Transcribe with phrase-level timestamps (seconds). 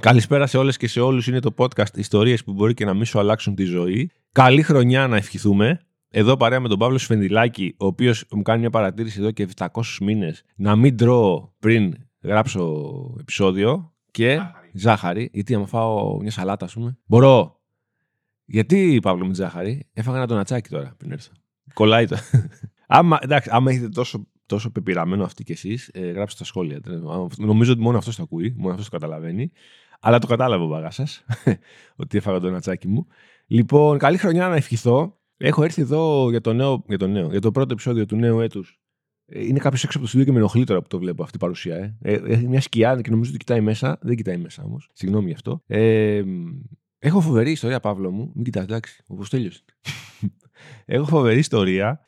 [0.00, 1.26] Καλησπέρα σε όλες και σε όλους.
[1.26, 4.10] Είναι το podcast Ιστορίες που μπορεί και να μην σου αλλάξουν τη ζωή.
[4.32, 5.80] Καλή χρονιά να ευχηθούμε.
[6.08, 9.66] Εδώ παρέα με τον Παύλο Σφενδυλάκη, ο οποίος μου κάνει μια παρατήρηση εδώ και 700
[10.00, 12.84] μήνες να μην τρώω πριν γράψω
[13.20, 13.92] επεισόδιο.
[14.10, 14.70] Και ζάχαρη.
[14.72, 16.98] ζάχαρη γιατί άμα φάω μια σαλάτα, ας πούμε.
[17.06, 17.60] Μπορώ.
[18.44, 21.32] Γιατί Παύλο με ζάχαρη, έφαγα ένα τονατσάκι τώρα πριν έρθω.
[21.74, 22.16] Κολλάει το.
[22.86, 26.80] άμα, εντάξει, άμα έχετε τόσο, τόσο πεπειραμένο αυτή κι εσείς, ε, γράψτε στα σχόλια.
[27.36, 29.52] Νομίζω ότι μόνο αυτός το ακούει, μόνο αυτός το καταλαβαίνει.
[30.00, 31.02] Αλλά το κατάλαβε ο μπαγά σα,
[32.02, 33.06] ότι έφαγα το νατσάκι μου.
[33.46, 35.18] Λοιπόν, καλή χρονιά να ευχηθώ.
[35.36, 38.40] Έχω έρθει εδώ για το, νέο, για το, νέο, για το πρώτο επεισόδιο του νέου
[38.40, 38.80] έτους.
[39.26, 41.36] Ε, είναι κάποιος έξω από το στούντιο και με ενοχλεί τώρα που το βλέπω αυτή
[41.36, 41.76] η παρουσία.
[41.76, 41.96] Ε.
[42.02, 43.98] ε έχει μια σκιά και νομίζω ότι κοιτάει μέσα.
[44.02, 44.90] Δεν κοιτάει μέσα όμως.
[44.92, 45.62] Συγγνώμη γι' αυτό.
[45.66, 46.22] Ε,
[46.98, 48.32] έχω φοβερή ιστορία, Παύλο μου.
[48.34, 49.64] Μην κοιτάς, εντάξει, όπως τέλειωσε.
[50.84, 52.00] έχω φοβερή ιστορία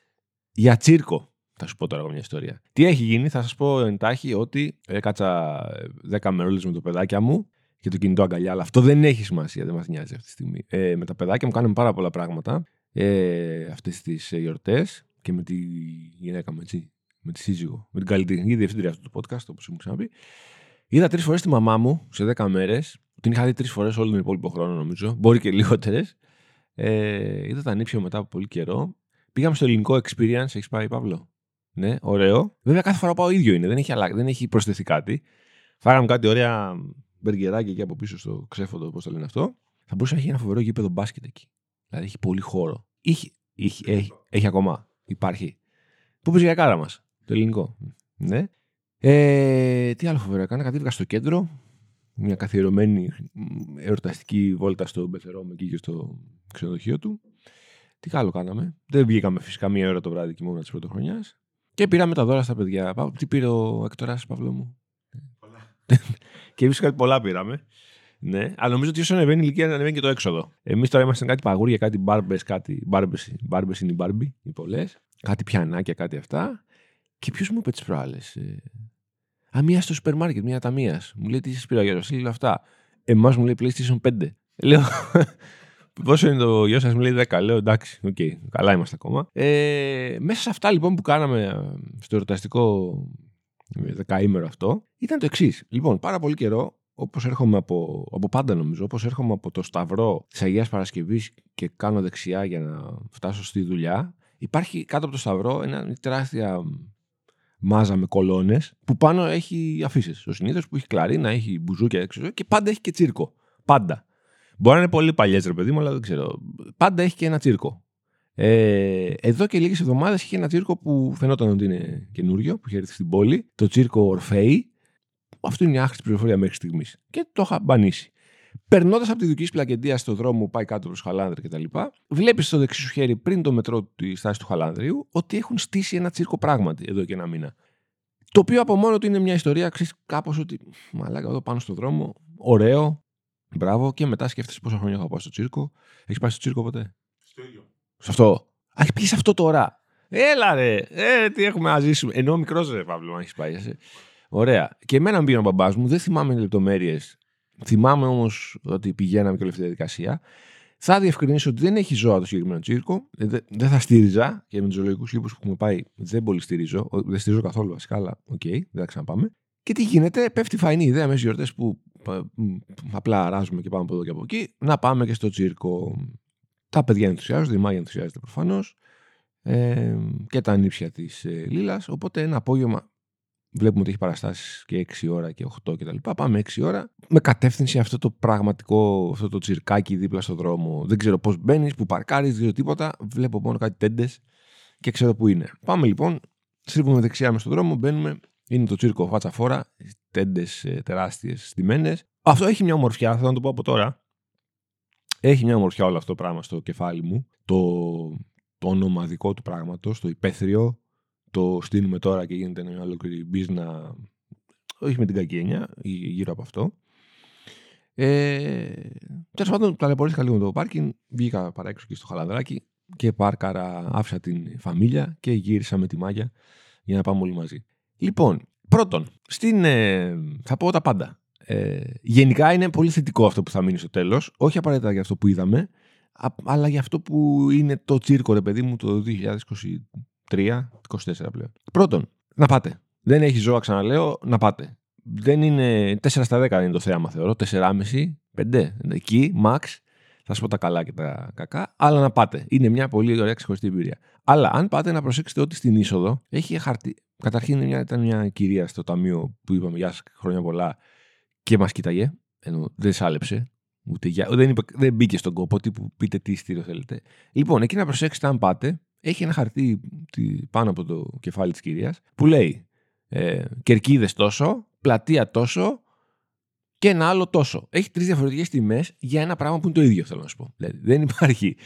[0.52, 1.28] για τσίρκο.
[1.52, 2.62] Θα σου πω τώρα μια ιστορία.
[2.72, 5.60] Τι έχει γίνει, θα σας πω εντάχει ότι έκατσα
[6.20, 7.48] 10 μερούλες με το παιδάκια μου
[7.80, 10.64] και το κινητό αγκαλιά, αλλά αυτό δεν έχει σημασία, δεν μας νοιάζει αυτή τη στιγμή.
[10.68, 15.32] Ε, με τα παιδάκια μου κάνουμε πάρα πολλά πράγματα ε, αυτές τις ε, γιορτές και
[15.32, 15.54] με τη
[16.18, 16.92] γυναίκα μου, έτσι.
[17.22, 20.10] Με τη σύζυγο, με την καλλιτεχνική διευθύντρια αυτού του podcast, όπως έχουμε ξαναπεί.
[20.88, 22.98] Είδα τρεις φορές τη μαμά μου σε 10 μέρες.
[23.20, 25.14] Την είχα δει τρεις φορές όλο τον υπόλοιπο χρόνο, νομίζω.
[25.18, 26.16] Μπορεί και λιγότερες.
[26.74, 28.96] Ε, είδα τα νύψια μετά από πολύ καιρό.
[29.32, 30.42] Πήγαμε στο ελληνικό experience.
[30.42, 31.30] Έχεις πάει, Παύλο;
[31.72, 32.56] Ναι, ωραίο.
[32.62, 33.66] Βέβαια, κάθε φορά πάω ίδιο είναι.
[33.66, 35.22] Δεν έχει, αλλάξει, δεν έχει προσθεθεί κάτι.
[35.78, 36.74] Φάγαμε κάτι ωραία
[37.20, 39.54] μπεργκεράκι εκεί από πίσω στο ξέφωτο, πώς το λένε αυτό.
[39.84, 41.48] Θα μπορούσε να έχει ένα φοβερό γήπεδο μπάσκετ εκεί.
[41.88, 42.86] Δηλαδή έχει πολύ χώρο.
[43.00, 44.86] Είχε, είχε, έχει, έχει ακόμα.
[45.04, 45.58] Υπάρχει.
[46.22, 47.76] Πού πήγε για κάρα μας, το ελληνικό.
[48.16, 48.48] Ναι.
[48.98, 50.62] Ε, τι άλλο φοβερό έκανα.
[50.62, 51.48] Κατήβηκα στο κέντρο.
[52.14, 53.08] Μια καθιερωμένη
[53.76, 56.18] εορταστική βόλτα στο Μπεθερό εκεί και στο
[56.54, 57.20] ξενοδοχείο του.
[58.00, 58.76] Τι άλλο κάναμε.
[58.86, 61.38] Δεν βγήκαμε φυσικά μία ώρα το βράδυ κοιμόμουν της πρωτοχρονιάς.
[61.74, 63.12] Και πήραμε τα δώρα στα παιδιά.
[63.18, 64.79] Τι πήρε ο Εκτορά, Παύλο μου;
[66.54, 67.64] και εμεί κάτι πολλά πήραμε.
[68.22, 70.52] Ναι, αλλά νομίζω ότι όσο ανεβαίνει η ηλικία ανεβαίνει και το έξοδο.
[70.62, 74.98] Εμείς τώρα είμαστε κάτι παγούρια, κάτι μπάρμπες, κάτι μπάρμπες είναι οι μπάρμπι, οι πολλές.
[75.20, 76.64] Κάτι πιανάκια, κάτι αυτά.
[77.18, 78.36] Και ποιος μου είπε τις προάλλες.
[78.36, 78.62] Ε...
[79.58, 81.12] Α, μία στο σούπερ μάρκετ, μία ταμίας.
[81.16, 82.62] Μου λέει τι σας πήρα για λέω αυτά.
[83.04, 84.34] Εμάς μου λέει PlayStation 5.
[84.56, 84.82] Λέω.
[86.04, 87.40] Πόσο είναι το γιο σας, μου λέει 10.
[87.42, 89.28] Λέω εντάξει, OK, okay, καλά είμαστε ακόμα.
[89.32, 91.54] Ε, μέσα σε αυτά λοιπόν που κάναμε ε,
[92.00, 92.94] στο εορταστικό
[93.74, 95.64] δεκαήμερο αυτό, ήταν το εξής.
[95.68, 100.26] Λοιπόν, πάρα πολύ καιρό, όπως έρχομαι από, από πάντα νομίζω, όπως έρχομαι από το Σταυρό
[100.28, 105.20] της Αγίας Παρασκευής και κάνω δεξιά για να φτάσω στη δουλειά, υπάρχει κάτω από το
[105.20, 106.62] Σταυρό ένα τεράστια
[107.60, 110.30] μάζα με κολόνες που πάνω έχει αφήσει.
[110.30, 113.34] Ο συνήθως που έχει κλαρίνα, έχει μπουζούκια έξω και πάντα έχει και τσίρκο.
[113.64, 114.04] Πάντα.
[114.58, 116.38] Μπορεί να είναι πολύ παλιές, ρε παιδί μου, αλλά δεν ξέρω.
[116.76, 117.84] Πάντα έχει και ένα τσίρκο.
[118.34, 122.76] Ε, εδώ και λίγες εβδομάδες είχε ένα τσίρκο που φαινόταν ότι είναι καινούριο, που είχε
[122.76, 124.70] έρθει στην πόλη, το τσίρκο Ορφέη.
[125.40, 127.00] Αυτό είναι η άχρηστη πληροφορία μέχρι στιγμής.
[127.10, 128.12] Και το είχα μπανίσει.
[128.68, 131.64] Περνώντας από τη δική πλακεντία στο δρόμο που πάει κάτω προς Χαλάνδρη κτλ.,
[132.08, 135.96] βλέπεις στο δεξί σου χέρι πριν το μετρό τη στάση του Χαλάνδριου ότι έχουν στήσει
[135.96, 137.54] ένα τσίρκο πράγματι εδώ και ένα μήνα.
[138.32, 140.60] Το οποίο από μόνο του είναι μια ιστορία, ξέρεις κάπως ότι.
[140.92, 143.04] Μαλάκα εδώ πάνω στο δρόμο, ωραίο,
[143.56, 145.72] μπράβο, και μετά σκέφτεσαι πόσα χρόνια έχω πάει στο τσίρκο.
[146.02, 147.69] Έχεις πάει στο τσίρκο ποτέ; Στο ίδιο.
[148.00, 148.46] Σε αυτό.
[148.74, 149.80] Α, πήγε σε αυτό τώρα.
[150.08, 150.76] Έλα ρε.
[150.76, 152.12] Ε, τι έχουμε να ζήσουμε.
[152.14, 153.54] Ενώ μικρός ρε Παύλο, αν έχεις πάει.
[153.54, 153.76] Εσύ.
[154.28, 154.78] Ωραία.
[154.84, 157.18] Και εμένα μου πήρε ο μπαμπάς μου, δεν θυμάμαι λεπτομέρειες.
[157.64, 160.20] Θυμάμαι όμως ότι πηγαίναμε και όλη αυτή τη διαδικασία.
[160.78, 163.08] Θα διευκρινίσω ότι δεν έχει ζώα το συγκεκριμένο τσίρκο.
[163.18, 166.88] Ε, δεν θα στήριζα και με τους ζωολογικούς κήπους που έχουμε πάει δεν πολύ στηρίζω.
[166.90, 169.32] Δεν στηρίζω καθόλου βασικά, αλλά OK, okay, δεν θα ξαναπάμε.
[169.62, 171.80] Και τι γίνεται, πέφτει φαϊνή ιδέα μέσα γιορτές που
[172.92, 175.96] απλά αράζουμε και πάμε από εδώ και από εκεί, να πάμε και στο τσίρκο.
[176.70, 178.78] Τα παιδιά ενθουσιάζονται, η Μάγια ενθουσιάζεται προφανώς.
[179.42, 181.88] Ε, και τα ανήψια της ε, Λίλας.
[181.88, 182.90] Οπότε ένα απόγευμα
[183.50, 185.96] βλέπουμε ότι έχει παραστάσεις και 6 ώρα και 8 κτλ.
[186.16, 190.84] Πάμε 6 ώρα με κατεύθυνση αυτό το πραγματικό, αυτό το τσιρκάκι δίπλα στο δρόμο.
[190.86, 192.92] Δεν ξέρω πώς μπαίνεις, που παρκάρεις, δεν ξέρω τίποτα.
[193.00, 194.18] Βλέπω μόνο κάτι τέντες
[194.80, 195.50] και ξέρω που είναι.
[195.64, 196.20] Πάμε λοιπόν,
[196.60, 198.20] στρίβουμε δεξιά μες στον δρόμο, μπαίνουμε.
[198.48, 199.64] Είναι το τσίρκο φάτσα φόρα,
[200.10, 202.04] τέντες ε, τεράστιες στημένες.
[202.22, 203.99] Αυτό έχει μια ομορφιά, θα το πω από τώρα.
[205.20, 207.26] Έχει μια ομορφιά όλο αυτό το πράγμα στο κεφάλι μου.
[207.44, 207.60] Το,
[208.58, 210.78] το όνομα δικό του πράγματος, το υπαίθριο.
[211.30, 213.96] Το στείλουμε τώρα και γίνεται μια ολόκληρη μπίζνα.
[214.78, 216.72] Όχι με την κακή έννοια, γύρω από αυτό.
[217.94, 218.72] Ε,
[219.34, 220.90] Τέλος πάντων, ταλαιπωρήθηκα λίγο με το πάρκινγκ.
[221.08, 222.62] Βγήκα παρά και στο χαλανδράκι
[222.96, 226.32] και πάρκαρα, άφησα την φαμίλια και γύρισα με τη μάγια
[226.84, 227.64] για να πάμε όλοι μαζί.
[227.96, 231.19] Λοιπόν, πρώτον, στην, ε, θα πω τα πάντα.
[231.52, 234.32] Ε, γενικά είναι πολύ θετικό αυτό που θα μείνει στο τέλος.
[234.36, 235.68] Όχι απαραίτητα για αυτό που είδαμε,
[236.44, 239.32] αλλά για αυτό που είναι το τσίρκο, ρε παιδί μου, το 2023-2024
[241.32, 241.52] πλέον.
[241.72, 242.80] Πρώτον, να πάτε.
[243.00, 244.76] Δεν έχει ζώα, ξαναλέω, να πάτε.
[245.02, 247.34] δεν είναι 4 στα 10 είναι το θέαμα, θεωρώ.
[247.50, 248.72] 4,5, 5.
[248.88, 249.58] Εκεί, max.
[250.24, 251.74] Θα σου πω τα καλά και τα κακά.
[251.76, 252.44] Αλλά να πάτε.
[252.48, 253.98] Είναι μια πολύ ωραία ξεχωριστή εμπειρία.
[254.24, 256.96] Αλλά αν πάτε να προσέξετε ότι στην είσοδο έχει χαρτί.
[257.22, 260.76] Καταρχήν μια, ήταν μια κυρία στο ταμείο που είπαμε Γεια σας, χρόνια πολλά
[261.50, 262.12] και μας κοίταγε.
[262.38, 263.50] Ενώ δεν σάλεψε.
[263.82, 267.00] Ούτε για, δεν, είπε, δεν μπήκε στον κόπο που πείτε τι στήριο θέλετε.
[267.32, 268.80] Λοιπόν, εκεί να προσέξετε αν πάτε.
[269.00, 269.80] Έχει ένα χαρτί
[270.50, 272.66] πάνω από το κεφάλι της κυρίας που λέει
[273.08, 275.82] ε, κερκίδες τόσο, πλατεία τόσο
[276.78, 277.66] και ένα άλλο τόσο.
[277.70, 280.54] Έχει τρεις διαφορετικές τιμές για ένα πράγμα που είναι το ίδιο, θέλω να σου πω.
[280.56, 281.56] Δηλαδή, δεν υπάρχει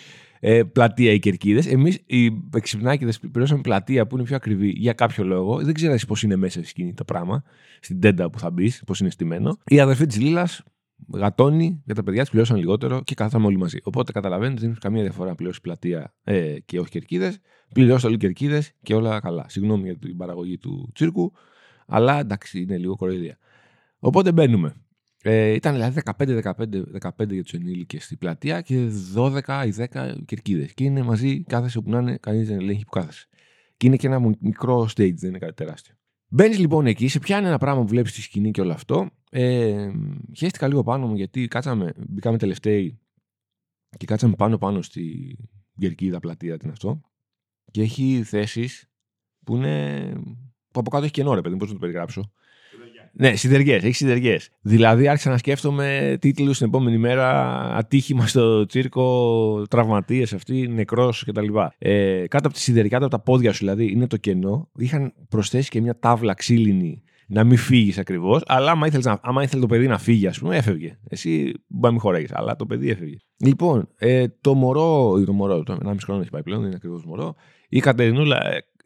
[0.46, 1.66] ε, πλατεία ή κερκίδες.
[1.66, 5.62] Εμείς οι εξυπνάκιδε πληρώσαμε πλατεία που είναι πιο ακριβή για κάποιο λόγο.
[5.62, 7.42] Δεν ξέρω πώς είναι μέσα στη σκηνή το πράγμα,
[7.80, 9.58] στην τέντα που θα μπεις, πώς είναι στημένο.
[9.66, 10.62] Η αδερφή της Λίλας
[11.14, 13.78] γατώνει για τα παιδιά της, πληρώσαν λιγότερο και καθόμαστε όλοι μαζί.
[13.82, 17.38] Οπότε καταλαβαίνετε, δεν έχει καμία διαφορά να πληρώσει πλατεία ε, και όχι κερκίδες.
[17.74, 19.44] Πληρώσει όλοι κερκίδες και όλα καλά.
[19.48, 21.32] Συγγνώμη για την παραγωγή του τσίρκου,
[21.86, 23.38] αλλά εντάξει, είναι λίγο κοροϊδία.
[23.98, 24.74] Οπότε μπαίνουμε.
[25.26, 30.14] Ε, ήταν δηλαδή 15, 15, 15 για τους ενήλικες στην πλατεία και 12 ή 10
[30.24, 30.74] κερκίδες.
[30.74, 33.26] Και είναι μαζί, κάθεσαι όπου να είναι, κανείς δεν ελέγχει που κάθεσαι.
[33.76, 35.94] Και είναι και ένα μικρό stage, δεν είναι κάτι τεράστιο.
[36.28, 39.10] Μπαίνεις λοιπόν εκεί, σε πιάνει ένα πράγμα που βλέπεις στη σκηνή και όλο αυτό.
[39.30, 39.90] Ε,
[40.36, 42.98] χαίστηκα λίγο πάνω μου γιατί κάτσαμε, μπήκαμε τελευταίοι
[43.96, 45.36] και κάτσαμε πάνω πάνω στη
[45.78, 47.00] κερκίδα πλατεία, την αυτό.
[47.70, 48.90] Και έχει θέσεις
[49.44, 50.12] που είναι.
[50.70, 52.32] που από κάτω έχει κενό, ρε παιδί, πώς να το περιγράψω.
[53.16, 53.74] Ναι, συνεργέ.
[53.74, 54.36] Έχεις συνεργέ.
[54.60, 57.60] Δηλαδή, άρχισα να σκέφτομαι τίτλους την επόμενη μέρα.
[57.76, 61.46] Ατύχημα στο τσίρκο, τραυματίες αυτοί, νεκρός κτλ.
[61.78, 64.70] Ε, κάτω από τη σιδερή, κάτω από τα πόδια σου δηλαδή, είναι το κενό.
[64.76, 68.42] Είχαν προσθέσει και μια τάβλα ξύλινη να μην φύγεις ακριβώς.
[68.46, 70.98] Αλλά άμα ήθελες, άμα ήθελε το παιδί να φύγει, ας πούμε, έφευγε.
[71.08, 73.16] Εσύ μπορεί να μην χωρέγει, αλλά το παιδί έφευγε.
[73.36, 77.34] Λοιπόν, ε, το μωρό, το μωρό, το 1,5 χρόνο έχει πάει πλέον, είναι ακριβώς μωρό.
[77.68, 78.40] Η Κατερινούλα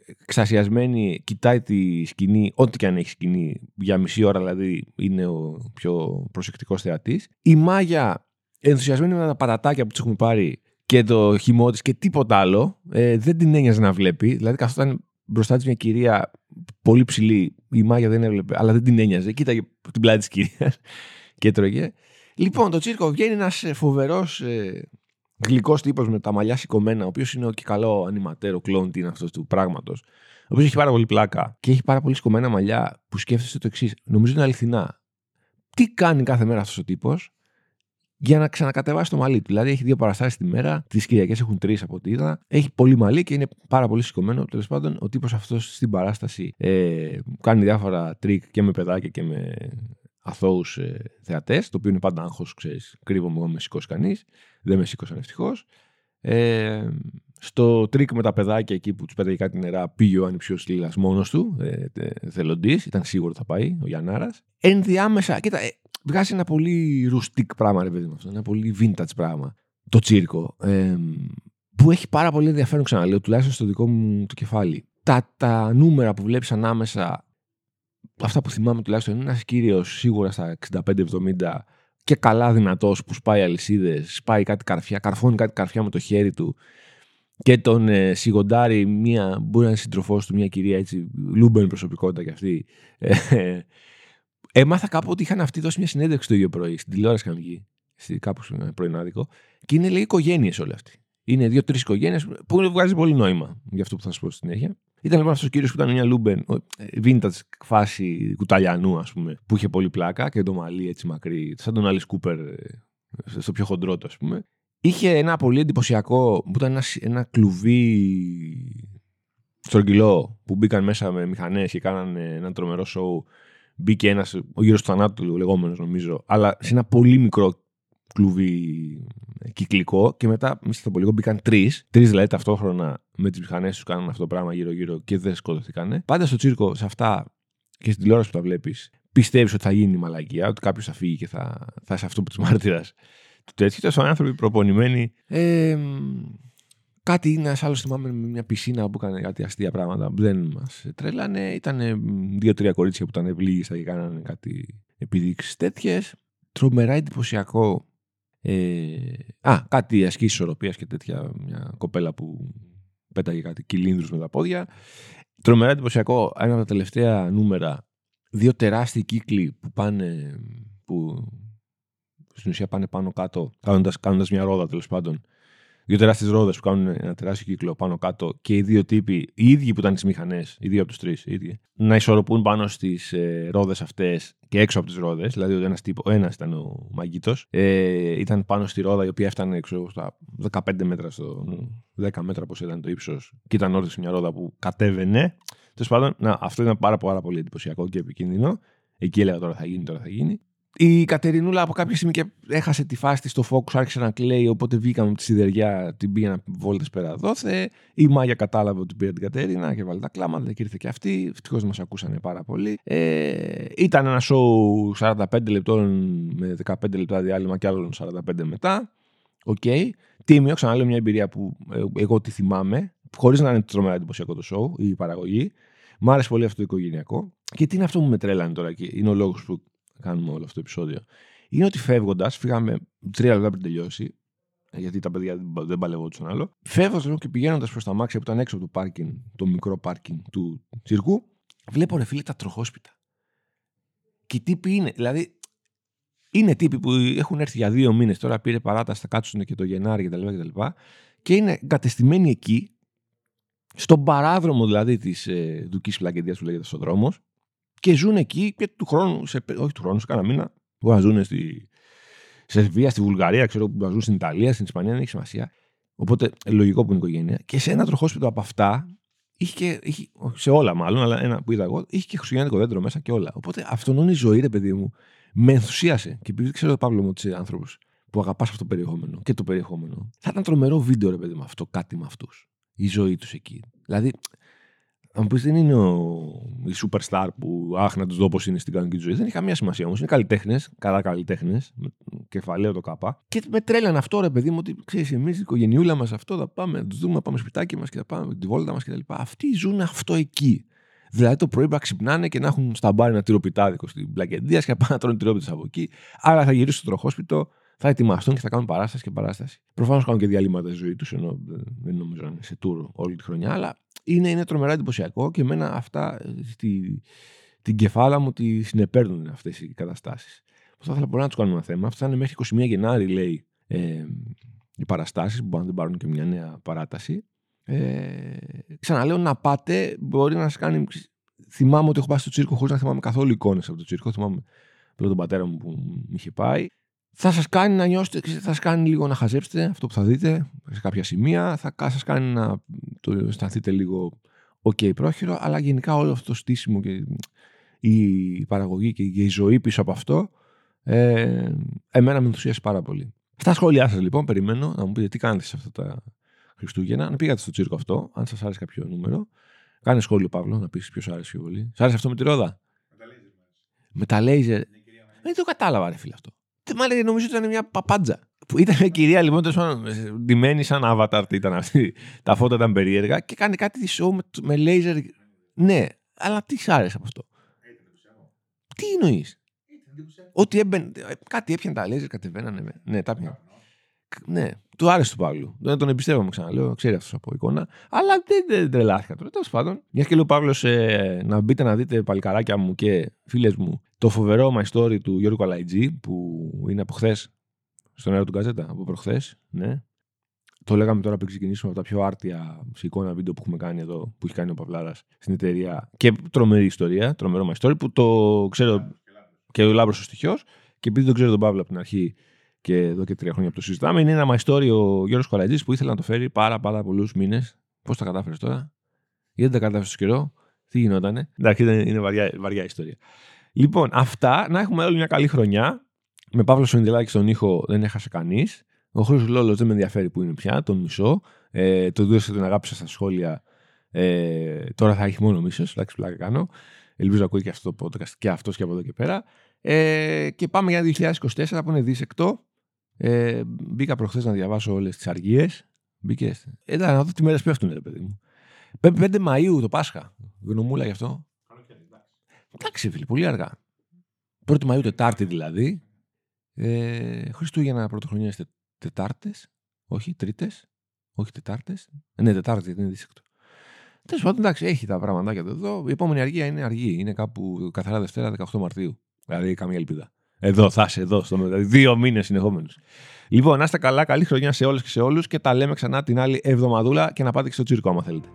[0.08, 5.26] ε, εξασιασμένη, κοιτάει τη σκηνή, ό,τι και αν έχει σκηνή, για μισή ώρα δηλαδή είναι
[5.26, 7.28] ο πιο προσεκτικός θεατής.
[7.43, 8.26] Η Μάγια,
[8.60, 12.78] ενθουσιασμένη με τα παρατάκια που της έχουμε πάρει και το χυμό της και τίποτα άλλο,
[12.90, 14.34] ε, δεν την ένοιαζε να βλέπει.
[14.34, 16.31] Δηλαδή, καθόταν μπροστά της μια κυρία
[16.82, 19.32] πολύ ψηλή, η Μάγια δεν έβλεπε, αλλά δεν την ένοιαζε.
[19.32, 19.60] Κοίταγε
[19.93, 20.78] την πλάτη της κυρίας
[21.40, 21.93] και τρώγε.
[22.34, 24.88] Λοιπόν, το τσίρκο βγαίνει ένας φοβερός ε,
[25.46, 28.96] γλυκός τύπος με τα μαλλιά σηκωμένα, ο οποίος είναι και καλά ο ανιματέρ, ο κλόουν
[28.96, 30.02] είναι αυτός του πράγματος.
[30.43, 33.67] Ο οποίος έχει πάρα πολύ πλάκα και έχει πάρα πολύ σηκωμένα μαλλιά που σκέφτεσαι το
[33.67, 33.94] εξής.
[34.05, 35.00] Νομίζω είναι αληθινά.
[35.76, 37.32] Τι κάνει κάθε μέρα αυτός ο τύπος
[38.17, 41.58] για να ξανακατεβάσει το μαλλί του; Δηλαδή έχει δύο παραστάσεις τη μέρα, τις Κυριακές έχουν
[41.58, 42.41] τρεις από ό,τι είδα.
[42.49, 44.44] Έχει πολύ μαλλί και είναι πάρα πολύ σηκωμένο.
[44.44, 49.23] Τέλος πάντων, ο τύπος αυτός στην παράσταση ε, κάνει διάφορα τρικ και με παιδάκια και
[49.23, 49.55] με
[50.28, 52.96] αθώους ε, θεατές, το οποίο είναι πάντα άγχος, ξέρεις.
[53.04, 54.25] Κρύβομαι εγώ, με σηκώσει κανείς.
[54.62, 55.66] Δεν με σήκωσαν ευτυχώς.
[56.20, 56.88] Ε,
[57.38, 60.96] στο τρικ με τα παιδάκια εκεί που τους πέταγε κάτι νερά, πήγε ο ανιψιός Λίλας
[60.96, 61.86] μόνος του, ε,
[62.30, 62.86] θελοντής.
[62.86, 64.34] Ήταν σίγουρο ότι θα πάει, ο Γιαννάρα.
[64.60, 65.70] Ενδιάμεσα, κοίτα, ε,
[66.04, 68.28] βγάζει ένα πολύ ρουστίκ πράγμα, ρε παιδί μου αυτό.
[68.28, 69.54] Ένα πολύ vintage πράγμα.
[69.88, 70.56] Το τσίρκο.
[70.62, 70.96] Ε,
[71.76, 74.84] που έχει πάρα πολύ ενδιαφέρον, ξαναλέω, τουλάχιστον στο δικό μου το κεφάλι.
[75.02, 77.24] Τα, τα νούμερα που βλέπεις ανάμεσα
[78.20, 80.56] αυτά που θυμάμαι τουλάχιστον είναι ένας κύριος σίγουρα στα
[80.86, 81.58] 65-70
[82.04, 86.32] και καλά δυνατός που σπάει αλυσίδες, σπάει κάτι καρφιά, καρφώνει κάτι καρφιά με το χέρι
[86.32, 86.56] του
[87.38, 92.22] και τον ε, σιγοντάρει μία, μπορεί να είναι σύντροφός του, μια κυρία έτσι, λούμπεν προσωπικότητα
[92.22, 92.66] κι αυτή.
[92.98, 93.60] Ε,
[94.52, 97.67] έμαθα κάπου ότι είχαν αυτοί δώσει μια συνέντευξη το ίδιο πρωί, στην τηλεόραση είχαν βγει,
[98.20, 99.28] κάπου στο πρωινάδικο,
[99.64, 100.93] και είναι λέει οικογένειες όλοι αυτοί.
[101.24, 104.76] Είναι δύο-τρεις οικογένειες που βγάζει πολύ νόημα για αυτό που θα σας πω στη συνέχεια.
[105.02, 106.44] Ήταν λοιπόν αυτός ο κύριος που ήταν μια λούμπεν,
[107.02, 111.74] vintage φάση κουταλιανού, ας πούμε, που είχε πολύ πλάκα και το μαλλί έτσι μακρύ, σαν
[111.74, 112.56] τον Άλλη Κούπερ ε,
[113.26, 114.46] στο πιο χοντρό του, ας πούμε.
[114.81, 118.08] Είχε ένα πολύ εντυπωσιακό, που ήταν ένας, ένα κλουβί
[119.60, 123.24] στρογγυλό που μπήκαν μέσα με μηχανές και κάνανε ένα τρομερό σοου.
[123.76, 127.64] Μπήκε ένας, ο γύρος του θανάτου λεγόμενος νομίζω, αλλά σε ένα πολύ μικρό
[128.15, 129.06] κλουβί
[129.53, 131.86] κυκλικό και μετά, μη θα πω λίγο, μπήκαν τρεις.
[131.91, 136.03] Τρεις δηλαδή ταυτόχρονα με τις μηχανές του κάνουν αυτό το πράγμα γύρω-γύρω και δεν σκοτωθήκανε.
[136.05, 137.32] Πάντα στο τσίρκο, σε αυτά
[137.79, 141.17] και στην τηλεόραση που τα βλέπεις, πιστεύεις ότι θα γίνει μαλακία, ότι κάποιος θα φύγει
[141.17, 142.94] και θα, θα είσαι αυτό που της μάρτυρας
[143.44, 143.79] του τέτοιου.
[143.81, 145.12] Τόσο άνθρωποι προπονημένοι.
[145.27, 145.79] Ε,
[147.03, 150.53] κάτι είναι ένα άλλος θυμάμαι με μια πισίνα που έκανε κάτι αστεία πράγματα που δεν
[150.55, 151.55] μας τρέλανε.
[151.55, 151.81] Ήταν
[152.38, 156.15] δύο-τρία κορίτσια που ήταν ευλίγιστα και κάνανε κάτι επιδείξεις τέτοιες.
[156.53, 157.87] Τρομερά εντυπωσιακό
[158.50, 158.96] ε,
[159.40, 161.31] α, κάτι ασκήσεις ισορροπίας και τέτοια.
[161.34, 162.55] Μια κοπέλα που
[163.14, 164.69] πέταγε κάτι κυλίνδρους με τα πόδια.
[165.43, 167.86] Τρομερά εντυπωσιακό, ένα από τα τελευταία νούμερα.
[168.31, 170.38] Δύο τεράστιοι κύκλοι που πάνε.
[170.84, 171.26] Που
[172.34, 175.20] στην ουσία πάνε πάνω κάτω, κάνοντας, κάνοντας μια ρόδα τέλος πάντων.
[175.88, 179.50] Δύο τεράστιες ρόδες που κάνουν ένα τεράστιο κύκλο πάνω κάτω και οι δύο τύποι, οι
[179.50, 182.66] ίδιοι που ήταν τις μηχανές, οι δύο από τους τρεις, οι ίδιοι, να ισορροπούν πάνω
[182.66, 185.32] στις ε, ρόδες αυτές και έξω από τις ρόδες.
[185.32, 189.26] Δηλαδή, ο ένας ο ένας ήταν ο Μαγκίτο, ε, ήταν πάνω στη ρόδα η οποία
[189.26, 190.16] έφτανε ξέρω, στα
[190.50, 191.44] 15 μέτρα, στο
[192.02, 195.36] 10 μέτρα πώς ήταν το ύψος, και ήταν όρθιος σε μια ρόδα που κατέβαινε.
[195.74, 198.60] Τέλος πάντων, να, αυτό ήταν πάρα, πάρα πολύ εντυπωσιακό και επικίνδυνο.
[198.98, 200.40] Εκεί έλεγα τώρα θα γίνει, τώρα θα γίνει.
[200.81, 204.49] Η Κατερινούλα από κάποια στιγμή και έχασε τη φάση της στο focus, άρχισε να κλαίει.
[204.49, 207.70] Οπότε βγήκαμε από τη σιδεριά, την πήγαινα βόλτες πέρα δόθε.
[207.94, 211.29] Η Μάγια κατάλαβε ότι πήρε την Κατερίνα και βάλει τα κλάματα και ήρθε και αυτή.
[211.31, 212.79] Ευτυχώς μας ακούσανε πάρα πολύ.
[212.85, 215.89] Ε, ήταν ένα show 45 λεπτών
[216.37, 218.93] με 15 λεπτά διάλειμμα και άλλων 45 μετά.
[219.44, 219.56] OK.
[219.65, 219.89] Okay.
[220.25, 224.43] Τίμιο, ξαναλέω μια εμπειρία που ε, εγώ τη θυμάμαι, χωρίς να είναι τρομερά εντυπωσιακό το
[224.51, 225.53] show, η παραγωγή.
[225.99, 227.32] Μ' άρεσε πολύ αυτό το οικογενειακό.
[227.44, 229.63] Και τι είναι αυτό που με τρέλανε τώρα και είναι ο λόγος που
[230.00, 231.05] κάνουμε όλο αυτό το επεισόδιο.
[231.48, 232.78] Είναι ότι φεύγοντας, φύγαμε
[233.10, 234.14] τρία λεπτά πριν τελειώσει,
[234.72, 235.36] γιατί τα παιδιά
[235.67, 236.56] δεν παλευόντουσαν άλλο.
[236.62, 240.19] Φεύγοντας και πηγαίνοντας προς τα αμάξια που ήταν έξω από το πάρκινγκ, το μικρό πάρκινγκ
[240.32, 241.24] του τσίρκου,
[241.70, 242.90] βλέπω ρε φίλε τα τροχόσπιτα.
[244.26, 245.38] Και οι τύποι είναι, δηλαδή
[246.31, 249.64] είναι τύποι που έχουν έρθει για δύο μήνες, τώρα πήρε παράταση, θα κάτσουν και το
[249.64, 250.26] Γενάρη κτλ.
[250.26, 250.72] Και,
[251.22, 252.70] και είναι εγκατεστημένοι εκεί,
[253.74, 257.12] στον παράδρομο δηλαδή της ε, Δουκής Πλαγκεντία που λέγεται στο δρόμο,
[257.81, 260.99] και ζουν εκεί και του χρόνου, σε, όχι του χρόνου, σε κάνα μήνα, που να
[260.99, 261.69] ζουν στη
[262.47, 265.51] Σερβία, στη Βουλγαρία, ξέρω που να ζουν στην Ιταλία, στην Ισπανία, δεν έχει σημασία.
[265.94, 267.41] Οπότε λογικό που είναι η οικογένεια.
[267.44, 268.89] Και σε ένα τροχόσπιτο από αυτά,
[269.37, 272.81] είχε και, είχε, σε όλα μάλλον, αλλά ένα που είδα εγώ, είχε και χριστουγεννιάτικο δέντρο
[272.81, 273.31] μέσα και όλα.
[273.35, 274.93] Οπότε αυτόν η ζωή, ρε παιδί μου,
[275.32, 276.19] με ενθουσίασε.
[276.23, 277.79] Και επειδή ξέρω, Παύλο μου, ότι είσαι άνθρωπος
[278.11, 281.43] που αγαπάς αυτό το περιεχόμενο και το περιεχόμενο, θα ήταν τρομερό βίντεο, ρε παιδί μου,
[281.43, 282.49] αυτό, κάτι με αυτούς.
[282.75, 283.63] Η ζωή τους εκεί.
[283.87, 284.13] Δηλαδή,
[285.12, 286.19] αν πεις δεν είναι ο,
[286.67, 289.15] η superstar που αχ να τους δω πώς είναι στην κανονική ζωή.
[289.15, 289.98] Δεν έχει καμία σημασία όμως.
[289.98, 291.74] Είναι καλλιτέχνες, καλά καλλιτέχνες,
[292.29, 293.24] κεφαλαίο το κάπα.
[293.29, 296.48] Και με τρέλαν αυτό ρε παιδί μου ότι ξέρεις, εμείς η οικογενειούλα μας αυτό θα
[296.48, 299.00] πάμε, να τους δούμε, να πάμε σπιτάκι μας και θα πάμε τη βόλτα μας κτλ.
[299.06, 300.65] Αυτοί ζουν αυτό εκεί.
[301.10, 304.67] Δηλαδή το πρωί να ξυπνάνε και να έχουν στα μπάρι ένα τυροπιτάδικο στην πλακεντία και
[304.69, 305.91] να πάνε να τρώνε τυρόπιτες από εκεί.
[306.20, 307.48] Άρα θα γυρίσουν στο τροχόσπιτο,
[307.79, 309.60] θα ετοιμαστούν και θα κάνουν παράσταση και παράσταση.
[309.74, 311.38] Προφανώς κάνουν και διαλύματα στη ζωή τους, ενώ
[311.82, 313.77] δεν νομίζω να είναι σε τούρο όλη τη χρονιά, αλλά
[314.08, 317.03] είναι, είναι τρομερά εντυπωσιακό και εμένα αυτά στη,
[317.62, 320.43] την κεφάλα μου τη συνεπέρνουν αυτές οι καταστάσεις.
[320.79, 321.86] Πώ θα ήθελα μπορεί να του κάνουμε ένα θέμα.
[321.86, 324.05] Αυτό θα είναι μέχρι 21 Γενάρη, λέει, ε,
[324.77, 327.24] οι παραστάσεις, που μπορεί να δεν πάρουν και μια νέα παράταση.
[327.65, 328.36] Ε,
[328.81, 330.86] ξαναλέω να πάτε, μπορεί να σας κάνει.
[331.50, 334.12] Θυμάμαι ότι έχω πάει στο τσίρκο χωρίς να θυμάμαι καθόλου εικόνες από το τσίρκο.
[334.12, 334.43] Θυμάμαι
[334.94, 335.70] πρώτον τον πατέρα μου που
[336.08, 336.67] με είχε πάει
[337.12, 340.50] θα σας κάνει να νιώσετε, θα σας κάνει λίγο να χαζέψετε αυτό που θα δείτε
[340.70, 342.60] σε κάποια σημεία, θα σας κάνει να
[343.00, 344.20] το αισθανθείτε λίγο
[344.62, 347.05] ok πρόχειρο, αλλά γενικά όλο αυτό το στήσιμο και
[347.81, 350.31] η παραγωγή και η ζωή πίσω από αυτό
[350.82, 351.50] ε,
[351.91, 353.15] εμένα με ενθουσίασε πάρα πολύ.
[353.36, 356.03] Στα σχόλιά σας λοιπόν περιμένω να μου πείτε τι κάνετε σε αυτά τα
[356.56, 359.29] Χριστούγεννα, αν πήγατε στο τσίρκο αυτό, αν σας άρεσε κάποιο νούμερο.
[359.82, 361.70] Κάνε σχόλιο Παύλο να πεις ποιος άρεσε πιο πολύ.
[361.74, 362.60] Σ' άρεσε αυτό με τη ρόδα;
[363.93, 364.62] Με τα λέιζερ.
[365.22, 366.31] Δεν το κατάλαβα ρε φίλε αυτό.
[366.77, 368.19] Μάλλον νομίζω ότι ήταν μια παπάντζα.
[368.48, 369.43] Που ήταν μια κυρία λοιπόν,
[370.25, 371.94] ντυμένη σαν avatar ήταν αυτή.
[372.22, 375.03] Τα φώτα ήταν περίεργα και κάνει κάτι τη show με, με laser.
[375.55, 377.25] Ναι, αλλά τι σ' άρεσε από αυτό;
[378.77, 379.41] Τι εννοείς;
[380.32, 380.91] Ότι έμπαινε.
[381.29, 382.72] Κάτι έπιανε τα laser, κατεβαίνανε.
[382.84, 383.39] Ναι, τα έπιανε.
[384.27, 385.56] Ναι, του άρεσε του Παύλου.
[385.60, 387.69] Δεν τον εμπιστεύομαι ξαναλέω, ξέρει αυτός από εικόνα.
[387.91, 389.31] Αλλά δεν, δεν τρελάθηκα τώρα.
[389.31, 393.56] Τέλος πάντων, μια και λέω Παύλος, ε, να μπείτε να δείτε παλικαράκια μου και φίλες
[393.56, 397.32] μου το φοβερό My Story του Γιώργου Καλαϊτζή που είναι από χθες
[397.94, 399.38] στον αέρα του Γκαζέτα, από προχθές.
[399.50, 399.82] Ναι.
[400.65, 403.81] Το λέγαμε τώρα πριν ξεκινήσουμε από τα πιο άρτια σε εικόνα βίντεο που έχουμε κάνει
[403.81, 405.91] εδώ, που έχει κάνει ο Παυλάρα στην εταιρεία.
[405.96, 408.91] Και τρομερή ιστορία, τρομερό My Story που το ξέρω
[409.53, 410.36] και ο Λάμπρος ο στοιχείο.
[410.81, 412.15] Και επειδή δεν ξέρω τον Παύλο από την αρχή
[412.69, 415.65] και εδώ και τρία χρόνια που το συζητάμε, είναι ένα My Story ο Γιώργος Καλαϊτζή
[415.65, 417.56] που ήθελε να το φέρει πάρα, πάρα πολλούς μήνες.
[417.82, 418.72] Πώς τα κατάφερες τώρα,
[419.34, 420.32] γιατί δεν τα κατάφερες στο καιρό,
[420.69, 422.96] τι γινότανε; Εντάξει, είναι βαριά, βαριά ιστορία.
[423.53, 424.46] Λοιπόν, αυτά.
[424.51, 425.87] Να έχουμε όλη μια καλή χρονιά.
[426.32, 428.63] Με Παύλο Σονιδελάκη στον ήχο δεν έχασε κανείς.
[428.91, 431.20] Ο Χρήσο Λόλος δεν με ενδιαφέρει που είναι πια, τον μισό.
[431.51, 433.43] Ε, το δούσα την αγάπησα στα σχόλια.
[433.91, 435.72] Ε, τώρα θα έχει μόνο μίσος.
[435.72, 436.48] Εντάξει, πλάκα κάνω.
[436.96, 439.25] Ελπίζω να ακούει και αυτό το podcast και αυτός και από εδώ και πέρα.
[439.60, 442.46] Ε, και πάμε για 2024 που είναι δίσεκτο.
[443.00, 445.67] Ε, μπήκα προχθές να διαβάσω όλες τις αργίες.
[445.98, 446.34] Μπήκε.
[446.64, 448.20] Ε, να δω τι μέρες πέφτουν, ρε παιδί μου.
[448.81, 450.14] 5 Μαου το Πάσχα.
[450.40, 451.26] Γνωμούλα γι' αυτό.
[452.50, 453.50] Εντάξει, φίλε, πολύ αργά.
[454.44, 455.82] Πρώτη Μαΐου Τετάρτη δηλαδή.
[456.55, 458.44] Ε, Χριστούγεννα πρωτοχρονιά τε,
[458.78, 459.50] Τετάρτες.
[459.86, 460.69] Όχι, Τρίτες.
[461.14, 461.88] Όχι, Τετάρτες.
[462.14, 463.22] Ε, ναι, Τετάρτη, δεν είναι δίσεκτο.
[464.02, 465.84] Τέλος πάντων, εντάξει, έχει τα πράγματα εδώ.
[465.88, 466.96] Η επόμενη αργία είναι αργή.
[466.98, 468.98] Είναι κάπου καθαρά Δευτέρα 18 Μαρτίου.
[469.26, 470.12] Δηλαδή, καμία ελπίδα.
[470.38, 471.22] Εδώ, θα είσαι εδώ.
[471.22, 472.76] Στο, δηλαδή, δύο μήνες συνεχόμενους.
[473.28, 474.04] Λοιπόν, να είστε καλά.
[474.04, 477.22] Καλή χρονιά σε όλες και σε όλους και τα λέμε ξανά την άλλη εβδομαδούλα και
[477.22, 478.28] να πάτε και στο τσίρκο άμα θέλετε.